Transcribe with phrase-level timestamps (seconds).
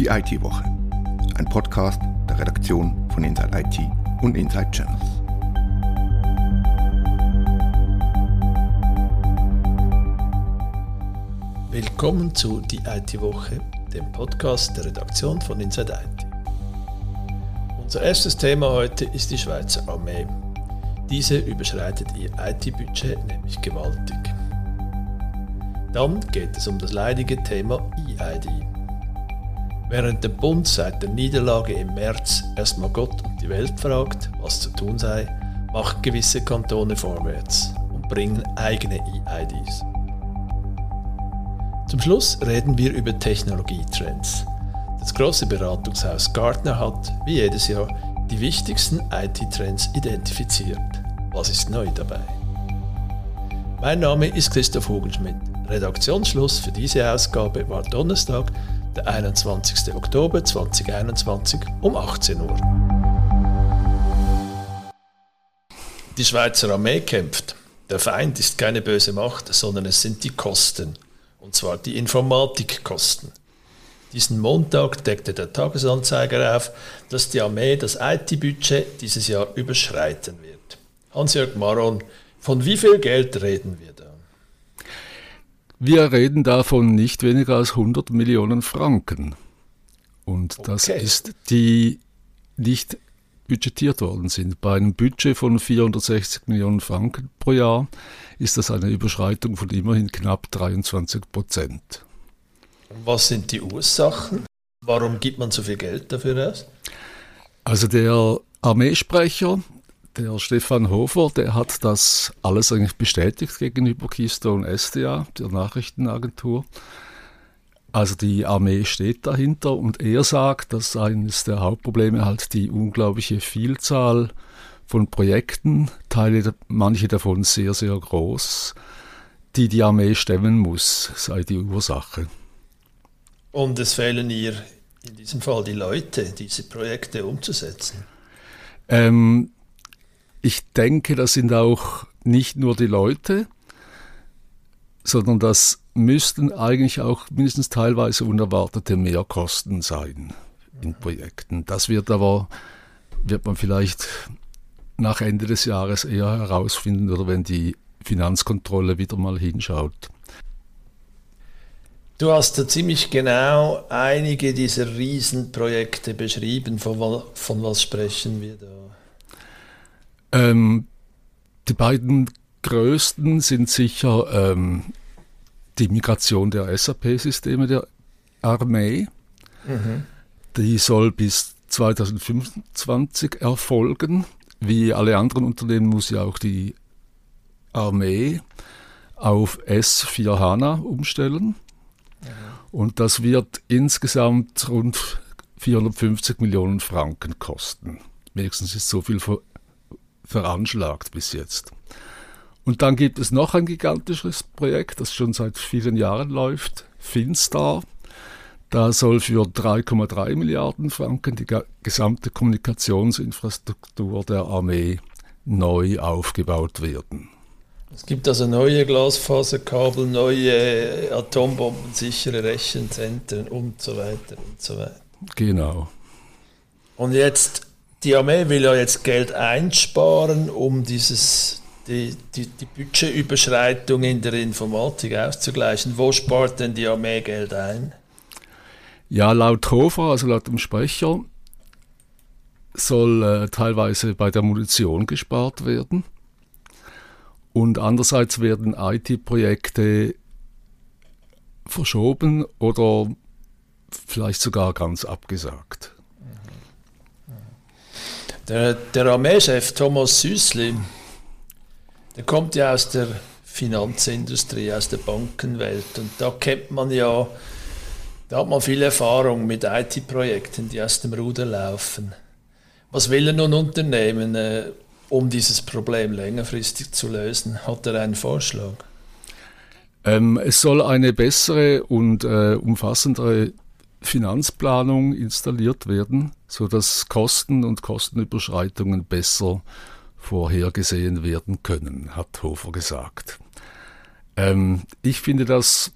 [0.00, 0.64] Die IT-Woche.
[1.36, 3.78] Ein Podcast der Redaktion von Inside IT
[4.22, 5.04] und Inside Channels.
[11.70, 13.60] Willkommen zu Die IT-Woche,
[13.92, 16.26] dem Podcast der Redaktion von Inside IT.
[17.82, 20.26] Unser erstes Thema heute ist die Schweizer Armee.
[21.10, 24.16] Diese überschreitet ihr IT-Budget nämlich gewaltig.
[25.92, 27.82] Dann geht es um das leidige Thema
[28.18, 28.69] EID.
[29.90, 34.60] Während der Bund seit der Niederlage im März erstmal Gott und die Welt fragt, was
[34.60, 35.26] zu tun sei,
[35.72, 39.82] machen gewisse Kantone vorwärts und bringen eigene EIDs.
[41.88, 44.46] Zum Schluss reden wir über Technologietrends.
[45.00, 47.88] Das große Beratungshaus Gartner hat, wie jedes Jahr,
[48.30, 50.78] die wichtigsten IT-Trends identifiziert.
[51.32, 52.20] Was ist neu dabei?
[53.80, 55.34] Mein Name ist Christoph Hugenschmidt.
[55.68, 58.52] Redaktionsschluss für diese Ausgabe war Donnerstag,
[58.96, 59.94] der 21.
[59.94, 62.56] Oktober 2021 um 18 Uhr.
[66.16, 67.54] Die Schweizer Armee kämpft.
[67.88, 70.96] Der Feind ist keine böse Macht, sondern es sind die Kosten,
[71.38, 73.32] und zwar die Informatikkosten.
[74.12, 76.72] Diesen Montag deckte der Tagesanzeiger auf,
[77.10, 80.78] dass die Armee das IT-Budget dieses Jahr überschreiten wird.
[81.14, 82.02] Hans-Jörg Maron,
[82.40, 84.09] von wie viel Geld reden wir da?
[85.82, 89.34] Wir reden davon nicht weniger als 100 Millionen Franken.
[90.26, 91.02] Und das okay.
[91.02, 92.00] ist die
[92.58, 92.98] nicht
[93.48, 94.60] budgetiert worden sind.
[94.60, 97.88] Bei einem Budget von 460 Millionen Franken pro Jahr
[98.38, 102.04] ist das eine Überschreitung von immerhin knapp 23 Prozent.
[103.06, 104.44] Was sind die Ursachen?
[104.84, 106.66] Warum gibt man so viel Geld dafür aus?
[107.64, 109.62] Also der Armeesprecher,
[110.20, 116.64] der Stefan Hofer, der hat das alles eigentlich bestätigt gegenüber Keystone SDA, der Nachrichtenagentur.
[117.92, 123.40] Also die Armee steht dahinter und er sagt, dass eines der Hauptprobleme halt die unglaubliche
[123.40, 124.30] Vielzahl
[124.86, 128.74] von Projekten, Teile, manche davon sehr, sehr groß,
[129.56, 132.28] die die Armee stemmen muss, sei die Ursache.
[133.52, 134.54] Und es fehlen ihr
[135.08, 138.04] in diesem Fall die Leute, diese Projekte umzusetzen?
[138.88, 139.50] Ähm,
[140.42, 143.46] ich denke, das sind auch nicht nur die Leute,
[145.04, 150.32] sondern das müssten eigentlich auch mindestens teilweise unerwartete Mehrkosten sein
[150.80, 151.64] in Projekten.
[151.64, 152.48] Das wird aber,
[153.22, 154.06] wird man vielleicht
[154.96, 160.08] nach Ende des Jahres eher herausfinden oder wenn die Finanzkontrolle wieder mal hinschaut.
[162.18, 166.78] Du hast da ziemlich genau einige dieser Riesenprojekte beschrieben.
[166.78, 168.89] Von, von was sprechen wir da?
[170.32, 170.86] Ähm,
[171.68, 172.30] die beiden
[172.62, 174.84] größten sind sicher ähm,
[175.78, 177.86] die Migration der SAP-Systeme der
[178.42, 179.08] Armee.
[179.66, 180.04] Mhm.
[180.56, 184.24] Die soll bis 2025 erfolgen.
[184.60, 186.74] Wie alle anderen Unternehmen muss ja auch die
[187.72, 188.40] Armee
[189.16, 191.54] auf S4 HANA umstellen.
[192.72, 195.20] Und das wird insgesamt rund
[195.58, 198.00] 450 Millionen Franken kosten.
[198.34, 199.20] Wenigstens ist so viel
[200.30, 201.72] veranschlagt bis jetzt.
[202.64, 207.82] Und dann gibt es noch ein gigantisches Projekt, das schon seit vielen Jahren läuft, Finstar.
[208.68, 211.46] Da soll für 3,3 Milliarden Franken die
[211.82, 215.00] gesamte Kommunikationsinfrastruktur der Armee
[215.44, 217.30] neu aufgebaut werden.
[217.92, 225.00] Es gibt also neue Glasfaserkabel, neue atombombensichere Rechenzentren und so weiter und so weiter.
[225.34, 225.88] Genau.
[226.96, 227.66] Und jetzt,
[228.02, 234.34] die Armee will ja jetzt Geld einsparen, um dieses, die, die, die Budgetüberschreitung in der
[234.34, 235.98] Informatik auszugleichen.
[235.98, 237.92] Wo spart denn die Armee Geld ein?
[239.08, 241.20] Ja, laut Hofer, also laut dem Sprecher,
[242.74, 246.04] soll äh, teilweise bei der Munition gespart werden.
[247.52, 250.14] Und andererseits werden IT-Projekte
[251.66, 253.08] verschoben oder
[254.06, 255.94] vielleicht sogar ganz abgesagt.
[258.50, 260.74] Der, der Armeechef Thomas Süßli,
[262.16, 263.06] der kommt ja aus der
[263.44, 265.96] Finanzindustrie, aus der Bankenwelt.
[265.96, 267.28] Und da kennt man ja,
[268.28, 272.12] da hat man viel Erfahrung mit IT-Projekten, die aus dem Ruder laufen.
[272.90, 274.34] Was will er nun unternehmen?
[274.34, 274.64] Äh,
[275.10, 277.64] um dieses Problem längerfristig zu lösen?
[277.68, 278.74] Hat er einen Vorschlag?
[280.04, 283.52] Ähm, es soll eine bessere und äh, umfassendere
[284.00, 289.62] Finanzplanung installiert werden, sodass Kosten und Kostenüberschreitungen besser
[290.16, 293.38] vorhergesehen werden können, hat Hofer gesagt.
[294.36, 295.92] Ähm, ich finde das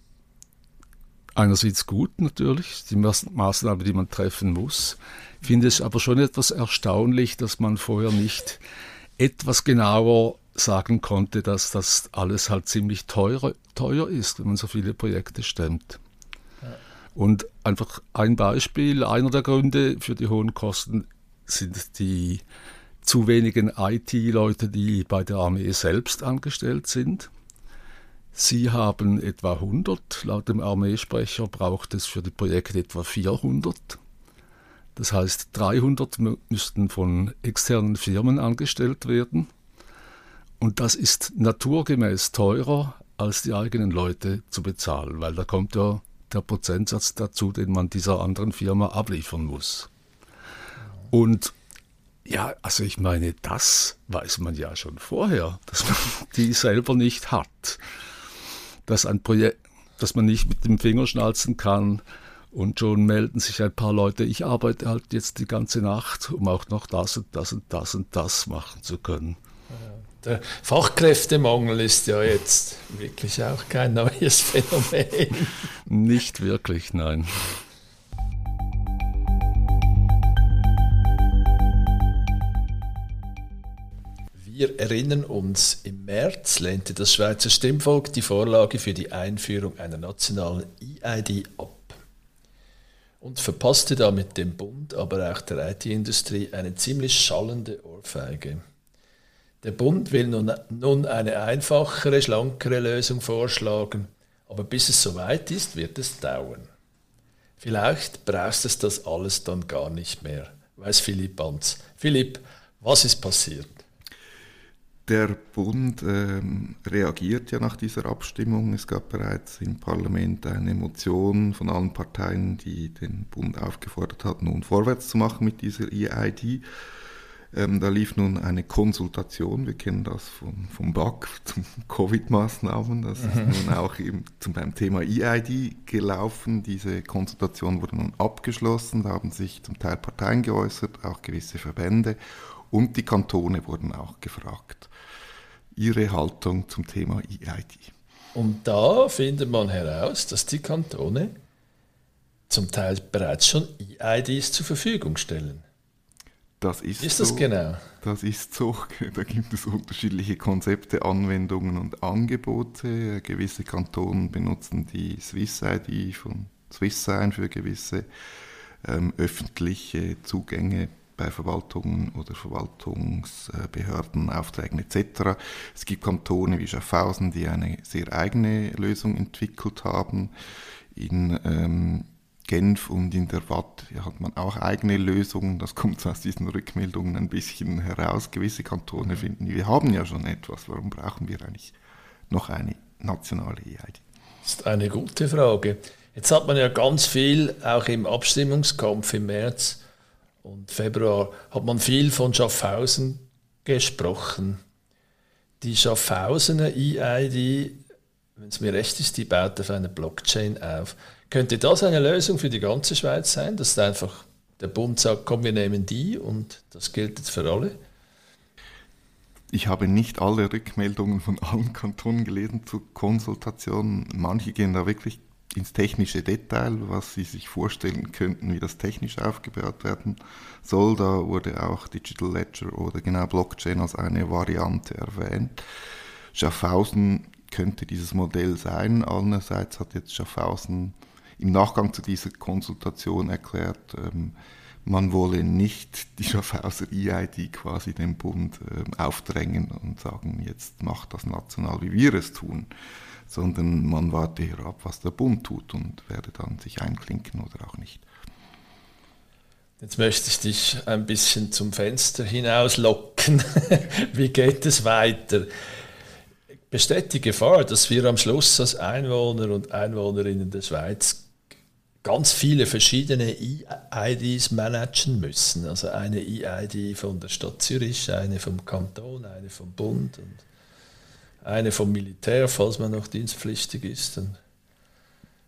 [1.35, 4.99] einerseits gut natürlich, die Maßnahme, die man treffen muss.
[5.41, 8.61] Ich finde es aber schon etwas erstaunlich, dass man vorher nicht
[9.19, 14.67] etwas genauer sagen konnte, dass das alles halt ziemlich teuer, teuer ist, wenn man so
[14.67, 15.99] viele Projekte stemmt.
[17.15, 21.07] Und einfach ein Beispiel, einer der Gründe für die hohen Kosten
[21.47, 22.41] sind die
[23.03, 27.31] zu wenigen IT-Leute, die bei der Armee selbst angestellt sind.
[28.33, 33.77] Sie haben etwa 100, laut dem Armeesprecher braucht es für die Projekte etwa 400.
[34.97, 36.19] Das heißt, 300
[36.49, 39.49] müssten von externen Firmen angestellt werden.
[40.59, 46.01] Und das ist naturgemäß teurer, als die eigenen Leute zu bezahlen, weil da kommt ja
[46.33, 49.91] der Prozentsatz dazu, den man dieser anderen Firma abliefern muss.
[51.11, 51.53] Und
[52.27, 55.97] ja, also ich meine, das weiß man ja schon vorher, dass man
[56.37, 57.79] die selber nicht hat.
[58.87, 59.59] Dass ein Projekt,
[59.99, 62.03] dass man nicht mit dem Finger schnalzen kann
[62.51, 66.49] und schon melden sich ein paar Leute, ich arbeite halt jetzt die ganze Nacht, um
[66.49, 69.37] auch noch das und das und das und das machen zu können.
[70.25, 75.37] Der Fachkräftemangel ist ja jetzt wirklich auch kein neues Phänomen.
[75.85, 77.27] Nicht wirklich, nein.
[84.47, 89.99] Wir erinnern uns, im März lehnte das Schweizer Stimmvolk die Vorlage für die Einführung einer
[89.99, 90.65] nationalen
[91.03, 91.75] EID ab
[93.21, 98.59] und verpasste damit dem Bund, aber auch der IT-Industrie eine ziemlich schallende Ohrfeige.
[99.65, 104.09] Der Bund will nun, eine einfachere, schlankere Lösung vorschlagen,
[104.47, 106.69] aber bis es soweit ist, wird es dauern.
[107.57, 111.79] Vielleicht brauchst es das alles dann gar nicht mehr, weiß Philipp Banz.
[111.97, 112.41] Philipp,
[112.81, 113.67] was ist passiert?
[115.09, 118.75] Der Bund ähm, reagiert ja nach dieser Abstimmung.
[118.75, 124.43] Es gab bereits im Parlament eine Motion von allen Parteien, die den Bund aufgefordert hat,
[124.43, 126.63] nun vorwärts zu machen mit dieser EID.
[127.57, 133.21] Ähm, da lief nun eine Konsultation, wir kennen das vom, vom BAC zum Covid-Maßnahmen, das
[133.21, 133.67] ist mhm.
[133.67, 136.63] nun auch eben zum, beim Thema EID gelaufen.
[136.63, 142.17] Diese Konsultation wurde nun abgeschlossen, da haben sich zum Teil Parteien geäußert, auch gewisse Verbände
[142.71, 144.89] und die Kantone wurden auch gefragt.
[145.77, 147.93] Ihre Haltung zum Thema EID.
[148.35, 151.31] Und da findet man heraus, dass die Kantone
[152.49, 153.69] zum Teil bereits schon
[153.99, 155.64] EIDs zur Verfügung stellen.
[156.65, 157.77] Das ist, ist das so, genau?
[158.01, 158.75] Das ist so.
[159.13, 163.21] Da gibt es unterschiedliche Konzepte, Anwendungen und Angebote.
[163.21, 168.07] Gewisse Kantone benutzen die Swiss ID von SwissSign für gewisse
[168.89, 170.89] ähm, öffentliche Zugänge
[171.19, 175.37] bei Verwaltungen oder Verwaltungsbehörden, Aufträgen etc.
[175.75, 180.31] Es gibt Kantone wie Schaffhausen, die eine sehr eigene Lösung entwickelt haben.
[180.95, 182.05] In ähm,
[182.47, 185.59] Genf und in der Watt hat man auch eigene Lösungen.
[185.59, 188.31] Das kommt aus diesen Rückmeldungen ein bisschen heraus.
[188.31, 190.69] Gewisse Kantone finden, wir haben ja schon etwas.
[190.69, 191.73] Warum brauchen wir eigentlich
[192.29, 194.01] noch eine nationale EID?
[194.43, 195.79] Das ist eine gute Frage.
[196.15, 199.81] Jetzt hat man ja ganz viel, auch im Abstimmungskampf im März
[200.43, 203.19] und Februar, hat man viel von Schaffhausen
[203.65, 204.61] gesprochen.
[205.63, 207.73] Die Schaffhausener EID,
[208.37, 210.95] wenn es mir recht ist, die baut auf einer Blockchain auf.
[211.35, 214.25] Könnte das eine Lösung für die ganze Schweiz sein, dass einfach
[214.61, 217.77] der Bund sagt, komm, wir nehmen die und das gilt jetzt für alle?
[219.51, 224.07] Ich habe nicht alle Rückmeldungen von allen Kantonen gelesen zur Konsultation.
[224.15, 225.19] Manche gehen da wirklich
[225.57, 230.15] ins technische Detail, was Sie sich vorstellen könnten, wie das technisch aufgebaut werden
[230.63, 230.95] soll.
[230.95, 235.65] Da wurde auch Digital Ledger oder genau Blockchain als eine Variante erwähnt.
[236.33, 239.03] Schaffhausen könnte dieses Modell sein.
[239.03, 240.95] Andererseits hat jetzt Schaffhausen
[241.39, 244.33] im Nachgang zu dieser Konsultation erklärt, ähm,
[244.85, 251.15] man wolle nicht die Schaffhauser EID quasi dem Bund äh, aufdrängen und sagen, jetzt macht
[251.15, 252.67] das national, wie wir es tun,
[253.27, 257.67] sondern man warte hier ab, was der Bund tut und werde dann sich einklinken oder
[257.67, 258.01] auch nicht.
[259.81, 263.43] Jetzt möchte ich dich ein bisschen zum Fenster hinauslocken.
[264.13, 265.47] wie geht es weiter?
[266.71, 271.24] Besteht die Gefahr, dass wir am Schluss als Einwohner und Einwohnerinnen der Schweiz
[272.05, 273.35] ganz viele verschiedene
[273.91, 275.67] EIDs managen müssen.
[275.67, 280.37] Also eine EID von der Stadt Zürich, eine vom Kanton, eine vom Bund und
[281.45, 284.19] eine vom Militär, falls man noch dienstpflichtig ist.
[284.19, 284.37] Und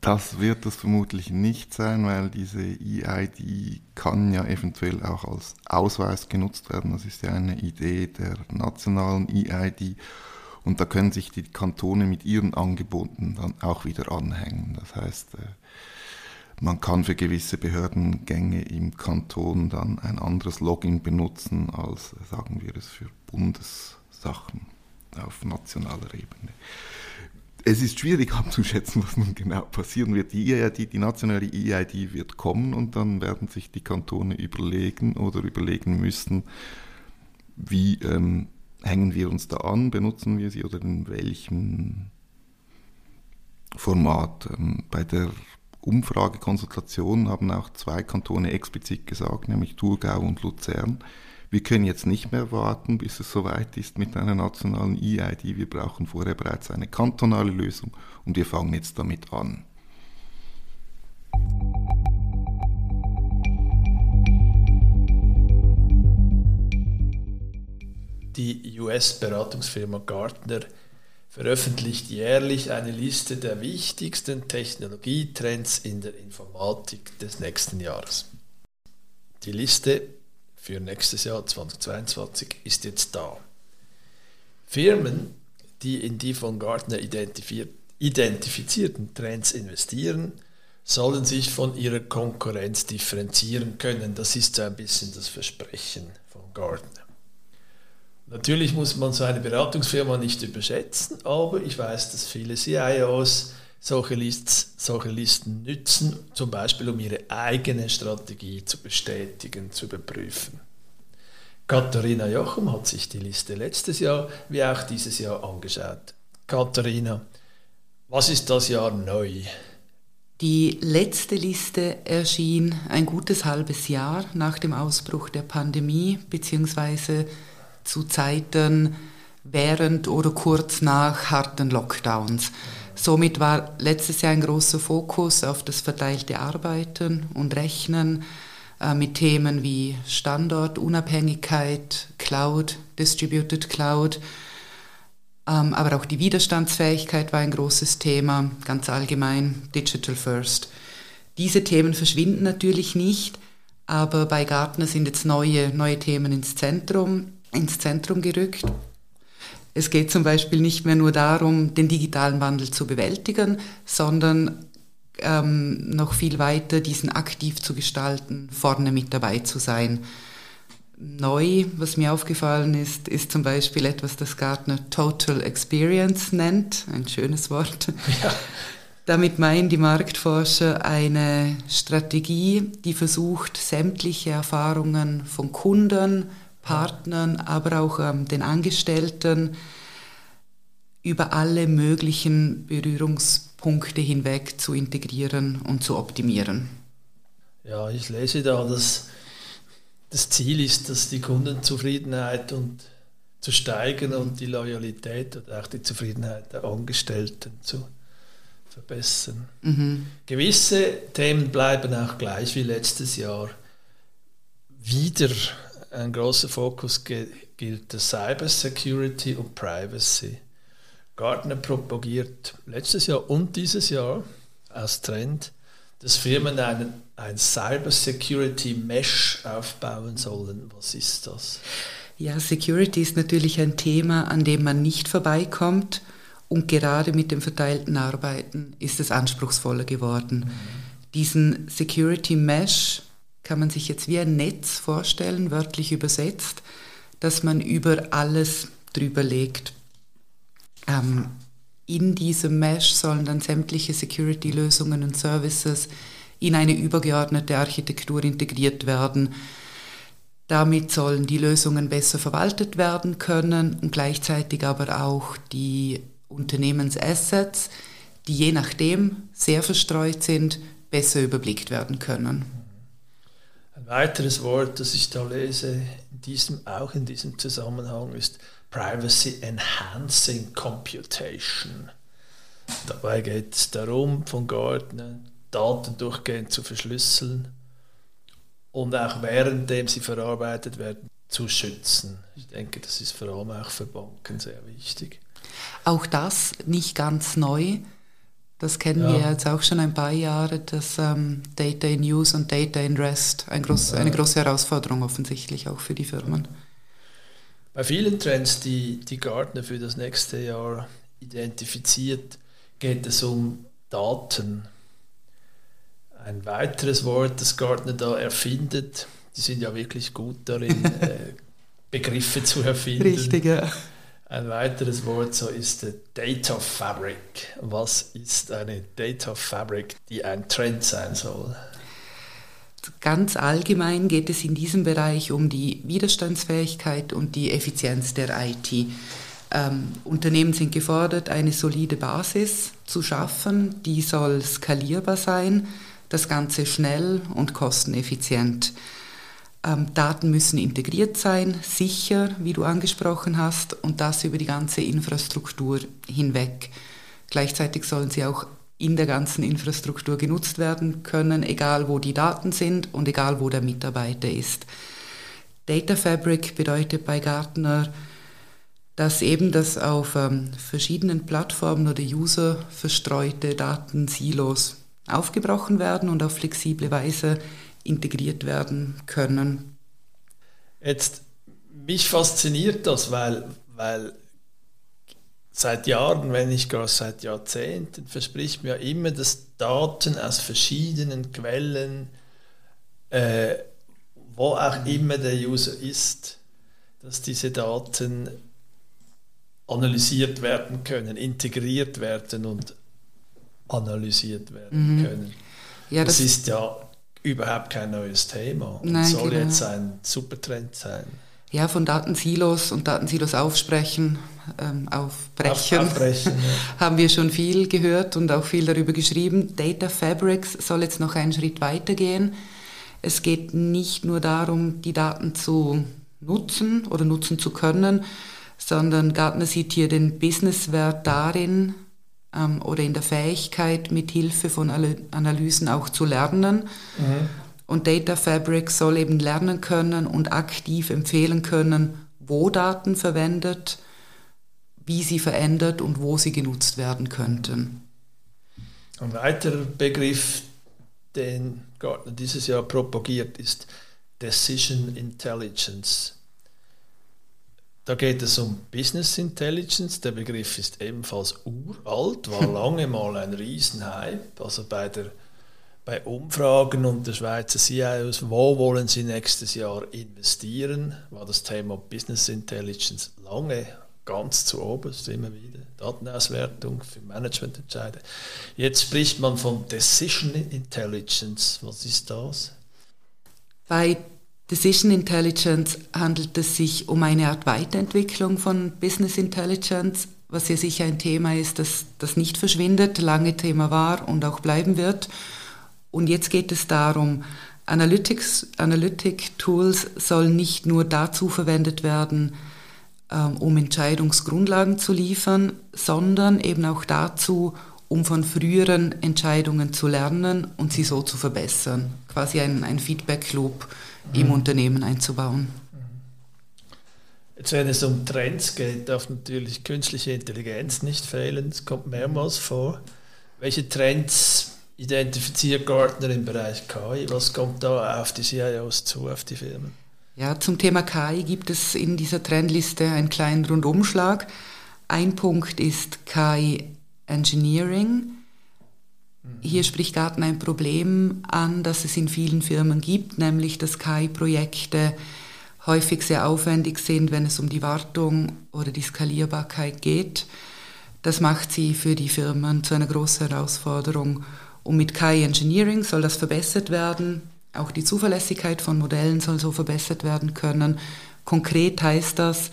[0.00, 6.28] das wird es vermutlich nicht sein, weil diese EID kann ja eventuell auch als Ausweis
[6.28, 6.92] genutzt werden.
[6.92, 9.96] Das ist ja eine Idee der nationalen EID.
[10.64, 14.76] Und da können sich die Kantone mit ihren Angeboten dann auch wieder anhängen.
[14.80, 15.38] Das heißt, äh,
[16.60, 22.76] man kann für gewisse Behördengänge im Kanton dann ein anderes Login benutzen als, sagen wir
[22.76, 24.62] es, für Bundessachen
[25.16, 26.52] auf nationaler Ebene.
[27.64, 30.32] Es ist schwierig abzuschätzen, was nun genau passieren wird.
[30.32, 35.42] Die EID, die nationale EID wird kommen und dann werden sich die Kantone überlegen oder
[35.42, 36.44] überlegen müssen,
[37.56, 38.48] wie ähm,
[38.82, 42.06] hängen wir uns da an, benutzen wir sie oder in welchem
[43.74, 44.48] Format.
[44.56, 45.30] Ähm, bei der
[45.86, 50.98] Umfragekonsultation haben auch zwei Kantone explizit gesagt, nämlich Thurgau und Luzern,
[51.48, 55.56] wir können jetzt nicht mehr warten, bis es soweit ist mit einer nationalen EID.
[55.56, 57.92] Wir brauchen vorher bereits eine kantonale Lösung
[58.24, 59.64] und wir fangen jetzt damit an.
[68.36, 70.60] Die US-Beratungsfirma Gartner
[71.36, 78.30] veröffentlicht jährlich eine Liste der wichtigsten Technologietrends in der Informatik des nächsten Jahres.
[79.42, 80.00] Die Liste
[80.56, 83.36] für nächstes Jahr 2022 ist jetzt da.
[84.66, 85.34] Firmen,
[85.82, 90.32] die in die von Gartner identifizierten Trends investieren,
[90.84, 94.14] sollen sich von ihrer Konkurrenz differenzieren können.
[94.14, 97.05] Das ist so ein bisschen das Versprechen von Gartner.
[98.28, 104.16] Natürlich muss man so eine Beratungsfirma nicht überschätzen, aber ich weiß, dass viele CIOs solche,
[104.16, 110.58] Lists, solche Listen nützen, zum Beispiel um ihre eigene Strategie zu bestätigen, zu überprüfen.
[111.68, 116.14] Katharina Jochum hat sich die Liste letztes Jahr wie auch dieses Jahr angeschaut.
[116.48, 117.20] Katharina,
[118.08, 119.42] was ist das Jahr neu?
[120.40, 127.26] Die letzte Liste erschien ein gutes halbes Jahr nach dem Ausbruch der Pandemie beziehungsweise
[127.86, 128.96] zu Zeiten
[129.44, 132.50] während oder kurz nach harten Lockdowns.
[132.94, 138.24] Somit war letztes Jahr ein großer Fokus auf das verteilte Arbeiten und Rechnen
[138.80, 144.20] äh, mit Themen wie Standortunabhängigkeit, Cloud, Distributed Cloud,
[145.46, 150.68] ähm, aber auch die Widerstandsfähigkeit war ein großes Thema, ganz allgemein, Digital First.
[151.38, 153.38] Diese Themen verschwinden natürlich nicht,
[153.86, 158.64] aber bei Gartner sind jetzt neue, neue Themen ins Zentrum ins Zentrum gerückt.
[159.74, 164.64] Es geht zum Beispiel nicht mehr nur darum, den digitalen Wandel zu bewältigen, sondern
[165.18, 170.00] ähm, noch viel weiter diesen aktiv zu gestalten, vorne mit dabei zu sein.
[170.98, 177.06] Neu, was mir aufgefallen ist, ist zum Beispiel etwas, das Gartner Total Experience nennt, ein
[177.06, 177.88] schönes Wort.
[178.22, 178.34] Ja.
[179.04, 186.24] Damit meinen die Marktforscher eine Strategie, die versucht, sämtliche Erfahrungen von Kunden,
[186.66, 189.56] Partnern, aber auch ähm, den Angestellten
[191.02, 196.68] über alle möglichen Berührungspunkte hinweg zu integrieren und zu optimieren.
[197.62, 199.06] Ja, ich lese da, dass
[200.10, 202.80] das Ziel ist, dass die Kundenzufriedenheit und
[203.40, 207.86] zu steigern und die Loyalität und auch die Zufriedenheit der Angestellten zu
[208.70, 209.48] verbessern.
[209.62, 210.06] Mhm.
[210.26, 213.50] Gewisse Themen bleiben auch gleich wie letztes Jahr.
[214.82, 215.30] Wieder
[215.90, 220.38] ein großer Fokus gilt der Cyber Security und Privacy.
[221.16, 224.22] Gartner propagiert letztes Jahr und dieses Jahr
[224.68, 225.52] als Trend,
[226.00, 230.70] dass Firmen einen, ein Cyber Security Mesh aufbauen sollen.
[230.76, 231.60] Was ist das?
[232.18, 236.02] Ja, Security ist natürlich ein Thema, an dem man nicht vorbeikommt.
[236.48, 240.40] Und gerade mit dem verteilten Arbeiten ist es anspruchsvoller geworden.
[240.40, 240.50] Mhm.
[241.14, 243.02] Diesen Security Mesh
[243.46, 246.64] kann man sich jetzt wie ein Netz vorstellen, wörtlich übersetzt,
[247.20, 249.72] dass man über alles drüber legt.
[250.88, 251.28] Ähm,
[251.86, 255.88] in diesem Mesh sollen dann sämtliche Security-Lösungen und Services
[256.40, 259.32] in eine übergeordnete Architektur integriert werden.
[260.48, 267.70] Damit sollen die Lösungen besser verwaltet werden können und gleichzeitig aber auch die Unternehmensassets,
[268.26, 270.58] die je nachdem sehr verstreut sind,
[270.90, 272.65] besser überblickt werden können.
[273.86, 278.38] Weiteres Wort, das ich da lese, in diesem, auch in diesem Zusammenhang, ist
[278.70, 281.90] Privacy Enhancing Computation.
[282.88, 285.20] Dabei geht es darum, von Gartner
[285.52, 287.54] Daten durchgehend zu verschlüsseln
[288.72, 292.18] und auch währenddem sie verarbeitet werden, zu schützen.
[292.34, 295.20] Ich denke, das ist vor allem auch für Banken sehr wichtig.
[295.84, 297.78] Auch das nicht ganz neu.
[298.58, 299.12] Das kennen ja.
[299.12, 302.96] wir jetzt auch schon ein paar Jahre, dass ähm, Data in Use und Data in
[302.96, 306.48] Rest ein groß, eine große Herausforderung offensichtlich auch für die Firmen.
[307.74, 310.88] Bei vielen Trends, die, die Gartner für das nächste Jahr
[311.20, 312.38] identifiziert,
[312.78, 314.62] geht es um Daten.
[316.24, 321.34] Ein weiteres Wort, das Gartner da erfindet, die sind ja wirklich gut darin, äh,
[321.90, 323.02] Begriffe zu erfinden.
[323.02, 323.70] Richtig, ja.
[324.28, 327.56] Ein weiteres Wort so ist der Data Fabric.
[327.60, 331.54] Was ist eine Data Fabric, die ein Trend sein soll?
[333.00, 338.72] Ganz allgemein geht es in diesem Bereich um die Widerstandsfähigkeit und die Effizienz der IT.
[339.52, 345.68] Ähm, Unternehmen sind gefordert, eine solide Basis zu schaffen, die soll skalierbar sein,
[346.08, 348.72] das Ganze schnell und kosteneffizient.
[349.66, 354.80] Ähm, Daten müssen integriert sein, sicher, wie du angesprochen hast, und das über die ganze
[354.80, 356.70] Infrastruktur hinweg.
[357.30, 358.46] Gleichzeitig sollen sie auch
[358.78, 363.48] in der ganzen Infrastruktur genutzt werden können, egal wo die Daten sind und egal wo
[363.48, 364.66] der Mitarbeiter ist.
[365.64, 367.92] Data Fabric bedeutet bei Gartner,
[368.94, 374.76] dass eben das auf ähm, verschiedenen Plattformen oder User verstreute Datensilos
[375.08, 377.38] aufgebrochen werden und auf flexible Weise
[377.86, 379.76] integriert werden können.
[380.82, 381.22] Jetzt,
[381.72, 384.12] mich fasziniert das, weil, weil
[385.52, 392.08] seit Jahren, wenn nicht gar seit Jahrzehnten, verspricht mir immer, dass Daten aus verschiedenen Quellen,
[393.10, 393.54] äh,
[394.34, 396.38] wo auch immer der User ist,
[397.00, 398.28] dass diese Daten
[399.66, 402.74] analysiert werden können, integriert werden und
[403.68, 405.04] analysiert werden mhm.
[405.04, 405.34] können.
[405.90, 406.85] Ja, das, das, ist ja
[407.26, 409.44] überhaupt kein neues Thema und Nein, soll genau.
[409.44, 411.04] jetzt ein Supertrend sein.
[411.50, 414.18] Ja, von Datensilos und Datensilos aufsprechen,
[414.58, 416.80] ähm, aufbrechen, Auf, aufbrechen ja.
[416.86, 419.56] haben wir schon viel gehört und auch viel darüber geschrieben.
[419.56, 422.34] Data Fabrics soll jetzt noch einen Schritt weiter gehen.
[423.02, 425.84] Es geht nicht nur darum, die Daten zu
[426.20, 428.04] nutzen oder nutzen zu können,
[428.58, 431.74] sondern Gartner sieht hier den Businesswert darin
[432.36, 434.70] ähm, oder in der Fähigkeit, mit Hilfe von
[435.10, 436.68] Analysen auch zu lernen.
[436.98, 437.28] Mhm.
[437.66, 443.78] Und Data Fabric soll eben lernen können und aktiv empfehlen können, wo Daten verwendet,
[444.84, 447.82] wie sie verändert und wo sie genutzt werden könnten.
[449.00, 450.42] Ein weiterer Begriff,
[451.16, 453.66] den Gartner dieses Jahr propagiert, ist
[454.22, 456.15] Decision Intelligence.
[457.86, 460.00] Da geht es um Business Intelligence.
[460.00, 464.42] Der Begriff ist ebenfalls uralt, war lange mal ein Riesenhype.
[464.44, 465.12] Also bei, der,
[465.84, 472.28] bei Umfragen unter Schweizer CIOs, wo wollen sie nächstes Jahr investieren, war das Thema Business
[472.28, 473.68] Intelligence lange
[474.04, 475.60] ganz zu oberst, immer wieder.
[475.76, 478.00] Datenauswertung für Managemententscheide.
[478.56, 481.60] Jetzt spricht man von Decision Intelligence.
[481.62, 482.52] Was ist das?
[483.68, 483.96] Bei
[484.50, 490.84] Decision Intelligence handelt es sich um eine Art Weiterentwicklung von Business Intelligence, was ja sicher
[490.84, 495.08] ein Thema ist, das, das nicht verschwindet, lange Thema war und auch bleiben wird.
[495.90, 497.24] Und jetzt geht es darum,
[497.66, 502.34] Analytics, Analytic Tools sollen nicht nur dazu verwendet werden,
[503.10, 507.54] ähm, um Entscheidungsgrundlagen zu liefern, sondern eben auch dazu,
[507.88, 511.90] um von früheren Entscheidungen zu lernen und sie so zu verbessern.
[512.08, 513.66] Quasi ein, ein Feedback-Loop
[514.12, 515.48] im Unternehmen einzubauen.
[517.36, 521.50] Jetzt, wenn es um Trends geht, darf natürlich künstliche Intelligenz nicht fehlen.
[521.50, 522.80] Es kommt mehrmals vor.
[523.40, 527.06] Welche Trends identifiziert Gartner im Bereich KI?
[527.10, 529.72] Was kommt da auf die CIOs zu, auf die Firmen?
[530.16, 534.26] Ja, zum Thema KI gibt es in dieser Trendliste einen kleinen Rundumschlag.
[534.88, 536.70] Ein Punkt ist KI
[537.06, 538.12] Engineering.
[539.40, 544.94] Hier spricht Gartner ein Problem an, das es in vielen Firmen gibt, nämlich dass KI-Projekte
[545.66, 550.26] häufig sehr aufwendig sind, wenn es um die Wartung oder die Skalierbarkeit geht.
[551.02, 554.24] Das macht sie für die Firmen zu einer großen Herausforderung.
[554.62, 557.22] Und mit KI Engineering soll das verbessert werden.
[557.52, 560.78] Auch die Zuverlässigkeit von Modellen soll so verbessert werden können.
[561.24, 562.50] Konkret heißt das,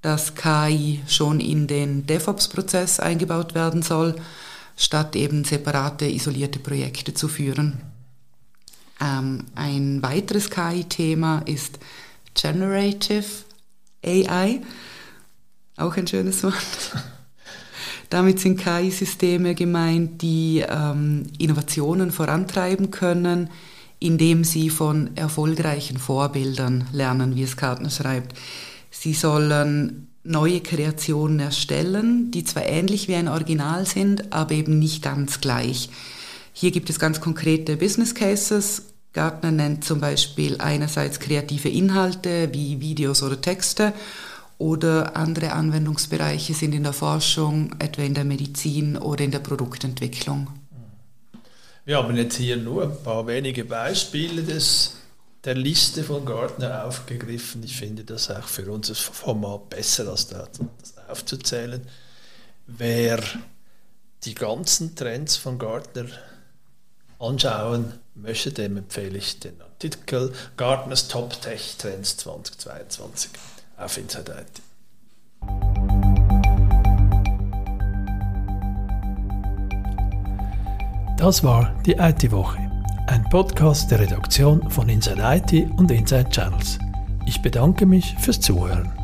[0.00, 4.14] dass KI schon in den DevOps-Prozess eingebaut werden soll
[4.80, 7.82] statt eben separate, isolierte Projekte zu führen.
[8.98, 11.78] Ähm, ein weiteres KI-Thema ist
[12.34, 13.26] Generative
[14.04, 14.62] AI,
[15.76, 16.54] auch ein schönes Wort.
[18.08, 23.50] Damit sind KI-Systeme gemeint, die ähm, Innovationen vorantreiben können,
[23.98, 28.34] indem sie von erfolgreichen Vorbildern lernen, wie es Kartner schreibt.
[28.90, 35.02] Sie sollen neue Kreationen erstellen, die zwar ähnlich wie ein Original sind, aber eben nicht
[35.02, 35.88] ganz gleich.
[36.52, 38.82] Hier gibt es ganz konkrete Business Cases.
[39.12, 43.92] Gartner nennt zum Beispiel einerseits kreative Inhalte wie Videos oder Texte
[44.58, 50.48] oder andere Anwendungsbereiche sind in der Forschung, etwa in der Medizin oder in der Produktentwicklung.
[51.86, 54.96] Wir haben jetzt hier nur ein paar wenige Beispiele des,
[55.44, 57.62] der Liste von Gartner aufgegriffen.
[57.62, 60.48] Ich finde das auch für unser Format besser, als das
[61.08, 61.86] aufzuzählen.
[62.66, 63.22] Wer
[64.24, 66.06] die ganzen Trends von Gartner
[67.18, 73.30] anschauen möchte, dem empfehle ich den Artikel Gartners Top Tech Trends 2022
[73.76, 74.62] auf Inside IT.
[81.16, 82.69] Das war die IT-Woche,
[83.10, 86.78] ein Podcast der Redaktion von Inside IT und Inside Channels.
[87.26, 88.99] Ich bedanke mich fürs Zuhören.